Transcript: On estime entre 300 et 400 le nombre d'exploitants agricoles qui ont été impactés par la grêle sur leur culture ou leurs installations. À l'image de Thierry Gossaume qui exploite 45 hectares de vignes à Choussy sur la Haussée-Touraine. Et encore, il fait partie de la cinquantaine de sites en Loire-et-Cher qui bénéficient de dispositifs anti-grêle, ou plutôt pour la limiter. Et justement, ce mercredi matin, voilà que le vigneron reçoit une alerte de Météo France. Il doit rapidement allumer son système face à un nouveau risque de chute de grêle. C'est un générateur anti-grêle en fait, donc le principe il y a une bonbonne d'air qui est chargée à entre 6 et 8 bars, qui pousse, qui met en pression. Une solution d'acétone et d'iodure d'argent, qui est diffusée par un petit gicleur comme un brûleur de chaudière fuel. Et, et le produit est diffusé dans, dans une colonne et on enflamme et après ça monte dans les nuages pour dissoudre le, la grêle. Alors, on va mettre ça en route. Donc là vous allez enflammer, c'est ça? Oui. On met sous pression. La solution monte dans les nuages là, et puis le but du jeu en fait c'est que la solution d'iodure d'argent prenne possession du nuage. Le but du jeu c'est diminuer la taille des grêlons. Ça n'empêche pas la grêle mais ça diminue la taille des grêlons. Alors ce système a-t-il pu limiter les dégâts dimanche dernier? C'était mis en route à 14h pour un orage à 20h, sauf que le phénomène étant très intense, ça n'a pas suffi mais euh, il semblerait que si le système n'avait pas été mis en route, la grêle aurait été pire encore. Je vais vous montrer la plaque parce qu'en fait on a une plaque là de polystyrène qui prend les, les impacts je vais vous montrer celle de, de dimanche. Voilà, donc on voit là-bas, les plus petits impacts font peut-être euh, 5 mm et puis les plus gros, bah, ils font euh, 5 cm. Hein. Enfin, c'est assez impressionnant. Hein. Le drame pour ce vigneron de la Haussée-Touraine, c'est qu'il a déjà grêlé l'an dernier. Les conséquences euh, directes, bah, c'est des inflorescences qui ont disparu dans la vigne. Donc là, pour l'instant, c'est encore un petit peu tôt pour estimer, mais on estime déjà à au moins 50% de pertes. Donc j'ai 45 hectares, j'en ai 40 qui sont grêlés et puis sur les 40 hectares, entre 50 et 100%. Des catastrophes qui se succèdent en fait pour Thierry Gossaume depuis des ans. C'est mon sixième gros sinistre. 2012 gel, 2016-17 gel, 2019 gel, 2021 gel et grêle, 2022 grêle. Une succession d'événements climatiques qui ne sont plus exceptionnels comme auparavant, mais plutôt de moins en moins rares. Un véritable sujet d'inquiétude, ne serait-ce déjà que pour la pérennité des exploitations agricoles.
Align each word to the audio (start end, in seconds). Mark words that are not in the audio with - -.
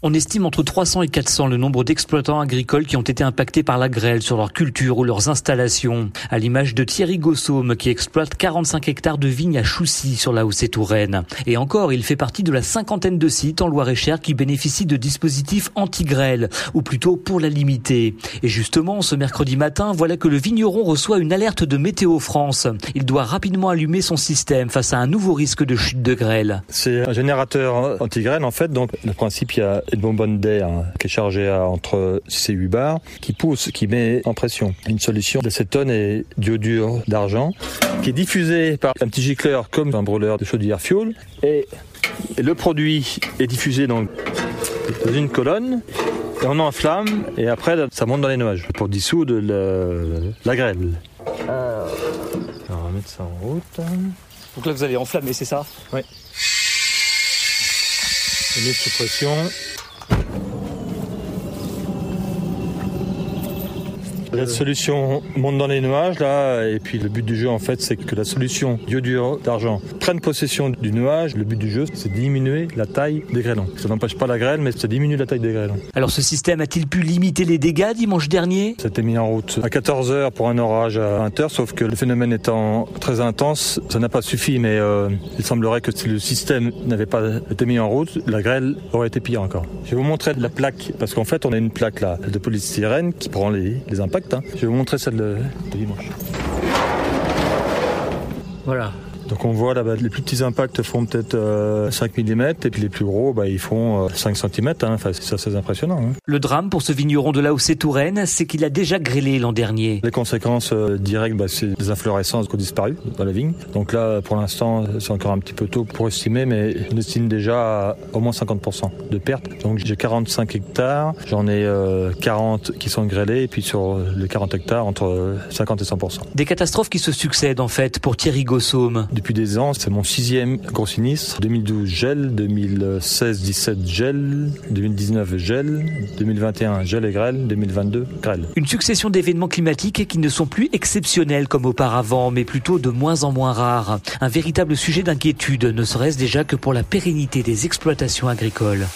On 0.00 0.14
estime 0.14 0.46
entre 0.46 0.62
300 0.62 1.02
et 1.02 1.08
400 1.08 1.48
le 1.48 1.56
nombre 1.56 1.82
d'exploitants 1.82 2.38
agricoles 2.38 2.86
qui 2.86 2.96
ont 2.96 3.02
été 3.02 3.24
impactés 3.24 3.64
par 3.64 3.78
la 3.78 3.88
grêle 3.88 4.22
sur 4.22 4.36
leur 4.36 4.52
culture 4.52 4.96
ou 4.98 5.02
leurs 5.02 5.28
installations. 5.28 6.12
À 6.30 6.38
l'image 6.38 6.76
de 6.76 6.84
Thierry 6.84 7.18
Gossaume 7.18 7.74
qui 7.74 7.90
exploite 7.90 8.36
45 8.36 8.86
hectares 8.86 9.18
de 9.18 9.26
vignes 9.26 9.58
à 9.58 9.64
Choussy 9.64 10.14
sur 10.14 10.32
la 10.32 10.46
Haussée-Touraine. 10.46 11.24
Et 11.46 11.56
encore, 11.56 11.92
il 11.92 12.04
fait 12.04 12.14
partie 12.14 12.44
de 12.44 12.52
la 12.52 12.62
cinquantaine 12.62 13.18
de 13.18 13.26
sites 13.26 13.60
en 13.60 13.66
Loire-et-Cher 13.66 14.20
qui 14.20 14.34
bénéficient 14.34 14.86
de 14.86 14.96
dispositifs 14.96 15.70
anti-grêle, 15.74 16.48
ou 16.74 16.82
plutôt 16.82 17.16
pour 17.16 17.40
la 17.40 17.48
limiter. 17.48 18.14
Et 18.44 18.48
justement, 18.48 19.02
ce 19.02 19.16
mercredi 19.16 19.56
matin, 19.56 19.90
voilà 19.92 20.16
que 20.16 20.28
le 20.28 20.36
vigneron 20.36 20.84
reçoit 20.84 21.18
une 21.18 21.32
alerte 21.32 21.64
de 21.64 21.76
Météo 21.76 22.20
France. 22.20 22.68
Il 22.94 23.04
doit 23.04 23.24
rapidement 23.24 23.70
allumer 23.70 24.00
son 24.00 24.16
système 24.16 24.70
face 24.70 24.92
à 24.92 24.98
un 24.98 25.08
nouveau 25.08 25.34
risque 25.34 25.64
de 25.64 25.74
chute 25.74 26.02
de 26.02 26.14
grêle. 26.14 26.62
C'est 26.68 27.00
un 27.00 27.12
générateur 27.12 28.00
anti-grêle 28.00 28.44
en 28.44 28.52
fait, 28.52 28.72
donc 28.72 28.90
le 29.04 29.12
principe 29.12 29.56
il 29.56 29.58
y 29.58 29.62
a 29.64 29.82
une 29.92 30.00
bonbonne 30.00 30.38
d'air 30.40 30.68
qui 30.98 31.06
est 31.06 31.10
chargée 31.10 31.48
à 31.48 31.64
entre 31.64 32.22
6 32.28 32.50
et 32.50 32.52
8 32.54 32.68
bars, 32.68 33.00
qui 33.20 33.32
pousse, 33.32 33.70
qui 33.72 33.86
met 33.86 34.22
en 34.24 34.34
pression. 34.34 34.74
Une 34.88 34.98
solution 34.98 35.40
d'acétone 35.40 35.90
et 35.90 36.24
d'iodure 36.36 37.00
d'argent, 37.08 37.52
qui 38.02 38.10
est 38.10 38.14
diffusée 38.14 38.76
par 38.76 38.92
un 39.00 39.08
petit 39.08 39.22
gicleur 39.22 39.70
comme 39.70 39.94
un 39.94 40.02
brûleur 40.02 40.38
de 40.38 40.44
chaudière 40.44 40.80
fuel. 40.80 41.14
Et, 41.42 41.66
et 42.36 42.42
le 42.42 42.54
produit 42.54 43.18
est 43.38 43.46
diffusé 43.46 43.86
dans, 43.86 44.02
dans 44.02 45.12
une 45.12 45.28
colonne 45.28 45.82
et 46.42 46.46
on 46.46 46.58
enflamme 46.58 47.24
et 47.36 47.48
après 47.48 47.76
ça 47.90 48.06
monte 48.06 48.20
dans 48.20 48.28
les 48.28 48.36
nuages 48.36 48.66
pour 48.74 48.88
dissoudre 48.88 49.34
le, 49.34 50.32
la 50.44 50.56
grêle. 50.56 51.00
Alors, 51.48 51.88
on 52.70 52.74
va 52.74 52.90
mettre 52.90 53.08
ça 53.08 53.24
en 53.24 53.46
route. 53.46 53.62
Donc 54.56 54.66
là 54.66 54.72
vous 54.72 54.82
allez 54.82 54.96
enflammer, 54.96 55.32
c'est 55.32 55.44
ça? 55.44 55.64
Oui. 55.92 56.00
On 58.56 58.60
met 58.66 58.72
sous 58.72 58.90
pression. 58.90 59.30
La 64.32 64.46
solution 64.46 65.22
monte 65.36 65.58
dans 65.58 65.66
les 65.66 65.80
nuages 65.80 66.18
là, 66.18 66.66
et 66.68 66.78
puis 66.78 66.98
le 66.98 67.08
but 67.08 67.24
du 67.24 67.36
jeu 67.36 67.48
en 67.48 67.58
fait 67.58 67.80
c'est 67.80 67.96
que 67.96 68.14
la 68.14 68.24
solution 68.24 68.78
d'iodure 68.86 69.38
d'argent 69.38 69.80
prenne 70.00 70.20
possession 70.20 70.70
du 70.70 70.92
nuage. 70.92 71.34
Le 71.34 71.44
but 71.44 71.58
du 71.58 71.70
jeu 71.70 71.86
c'est 71.94 72.12
diminuer 72.12 72.68
la 72.76 72.86
taille 72.86 73.22
des 73.32 73.42
grêlons. 73.42 73.66
Ça 73.76 73.88
n'empêche 73.88 74.16
pas 74.16 74.26
la 74.26 74.38
grêle 74.38 74.60
mais 74.60 74.72
ça 74.72 74.86
diminue 74.86 75.16
la 75.16 75.26
taille 75.26 75.40
des 75.40 75.52
grêlons. 75.52 75.78
Alors 75.94 76.10
ce 76.10 76.20
système 76.20 76.60
a-t-il 76.60 76.86
pu 76.86 77.00
limiter 77.00 77.44
les 77.44 77.58
dégâts 77.58 77.94
dimanche 77.94 78.28
dernier? 78.28 78.76
C'était 78.78 79.02
mis 79.02 79.16
en 79.16 79.28
route 79.28 79.60
à 79.62 79.68
14h 79.68 80.32
pour 80.32 80.48
un 80.48 80.58
orage 80.58 80.98
à 80.98 81.28
20h, 81.28 81.48
sauf 81.48 81.72
que 81.72 81.84
le 81.84 81.96
phénomène 81.96 82.32
étant 82.32 82.86
très 83.00 83.20
intense, 83.20 83.80
ça 83.88 83.98
n'a 83.98 84.08
pas 84.08 84.22
suffi 84.22 84.58
mais 84.58 84.78
euh, 84.78 85.08
il 85.38 85.44
semblerait 85.44 85.80
que 85.80 85.90
si 85.90 86.08
le 86.08 86.18
système 86.18 86.70
n'avait 86.86 87.06
pas 87.06 87.22
été 87.50 87.64
mis 87.64 87.78
en 87.78 87.88
route, 87.88 88.18
la 88.26 88.42
grêle 88.42 88.76
aurait 88.92 89.08
été 89.08 89.20
pire 89.20 89.42
encore. 89.42 89.64
Je 89.84 89.90
vais 89.90 89.96
vous 89.96 90.02
montrer 90.02 90.34
la 90.34 90.48
plaque 90.50 90.92
parce 90.98 91.14
qu'en 91.14 91.24
fait 91.24 91.46
on 91.46 91.52
a 91.52 91.56
une 91.56 91.70
plaque 91.70 92.00
là 92.00 92.18
de 92.30 92.38
polystyrène 92.38 93.12
qui 93.14 93.28
prend 93.28 93.50
les, 93.50 93.78
les 93.88 94.00
impacts 94.00 94.17
je 94.54 94.60
vais 94.60 94.66
vous 94.66 94.72
montrer 94.72 94.98
celle 94.98 95.16
de, 95.16 95.36
de 95.70 95.76
dimanche. 95.76 96.08
Voilà, 98.64 98.92
donc 99.28 99.44
on 99.44 99.52
voit 99.52 99.74
là-bas, 99.74 99.96
les 99.96 100.08
plus 100.08 100.22
petits 100.22 100.42
impacts 100.42 100.82
font 100.82 101.04
peut-être 101.04 101.34
euh, 101.34 101.90
5 101.90 102.16
mm 102.16 102.42
et 102.64 102.70
puis 102.70 102.80
les 102.80 102.88
plus 102.88 103.04
gros, 103.04 103.32
bah, 103.32 103.46
ils 103.46 103.58
font 103.58 104.06
euh, 104.06 104.08
5 104.12 104.36
cm. 104.36 104.68
Hein. 104.82 104.92
Enfin, 104.94 105.10
c'est 105.12 105.34
assez 105.34 105.54
impressionnant. 105.54 106.00
Hein. 106.02 106.12
Le 106.24 106.40
drame 106.40 106.70
pour 106.70 106.82
ce 106.82 106.92
vigneron 106.92 107.32
de 107.32 107.40
la 107.40 107.52
Haussée-Touraine, 107.52 108.24
c'est 108.26 108.46
qu'il 108.46 108.64
a 108.64 108.70
déjà 108.70 108.98
grêlé 108.98 109.38
l'an 109.38 109.52
dernier. 109.52 110.00
Les 110.02 110.10
conséquences 110.10 110.72
euh, 110.72 110.96
directes, 110.96 111.36
bah, 111.36 111.46
c'est 111.48 111.78
des 111.78 111.90
inflorescences 111.90 112.48
qui 112.48 112.54
ont 112.54 112.58
disparu 112.58 112.96
dans 113.16 113.24
la 113.24 113.32
vigne. 113.32 113.52
Donc 113.74 113.92
là, 113.92 114.22
pour 114.22 114.36
l'instant, 114.36 114.84
c'est 114.98 115.12
encore 115.12 115.32
un 115.32 115.38
petit 115.38 115.54
peu 115.54 115.66
tôt 115.66 115.84
pour 115.84 116.08
estimer, 116.08 116.46
mais 116.46 116.74
on 116.92 116.96
estime 116.96 117.28
déjà 117.28 117.58
à 117.58 117.96
au 118.12 118.20
moins 118.20 118.32
50% 118.32 118.90
de 119.10 119.18
pertes. 119.18 119.62
Donc 119.62 119.78
j'ai 119.78 119.96
45 119.96 120.54
hectares, 120.54 121.14
j'en 121.26 121.46
ai 121.48 121.68
40 122.20 122.72
qui 122.78 122.88
sont 122.88 123.04
grêlés 123.04 123.42
et 123.42 123.48
puis 123.48 123.62
sur 123.62 123.98
les 124.16 124.28
40 124.28 124.54
hectares, 124.54 124.86
entre 124.86 125.36
50 125.50 125.82
et 125.82 125.84
100%. 125.84 126.18
Des 126.34 126.44
catastrophes 126.44 126.88
qui 126.88 126.98
se 126.98 127.12
succèdent 127.12 127.60
en 127.60 127.68
fait 127.68 127.98
pour 127.98 128.16
Thierry 128.16 128.44
Gossaume 128.44 129.06
depuis 129.18 129.34
des 129.34 129.58
ans. 129.58 129.72
C'est 129.74 129.90
mon 129.90 130.04
sixième 130.04 130.56
gros 130.56 130.86
sinistre. 130.86 131.40
2012 131.40 131.88
gel, 131.88 132.34
2016-17 132.34 133.86
gel, 133.86 134.50
2019 134.70 135.36
gel, 135.36 135.86
2021 136.18 136.84
gel 136.84 137.04
et 137.04 137.12
grêle, 137.12 137.46
2022 137.46 138.06
grêle. 138.22 138.44
Une 138.56 138.66
succession 138.66 139.10
d'événements 139.10 139.48
climatiques 139.48 140.06
qui 140.06 140.18
ne 140.18 140.28
sont 140.28 140.46
plus 140.46 140.68
exceptionnels 140.72 141.48
comme 141.48 141.66
auparavant, 141.66 142.30
mais 142.30 142.44
plutôt 142.44 142.78
de 142.78 142.90
moins 142.90 143.24
en 143.24 143.32
moins 143.32 143.52
rares. 143.52 144.00
Un 144.20 144.28
véritable 144.28 144.76
sujet 144.76 145.02
d'inquiétude, 145.02 145.64
ne 145.64 145.84
serait-ce 145.84 146.18
déjà 146.18 146.44
que 146.44 146.56
pour 146.56 146.72
la 146.72 146.82
pérennité 146.82 147.42
des 147.42 147.66
exploitations 147.66 148.28
agricoles. 148.28 148.86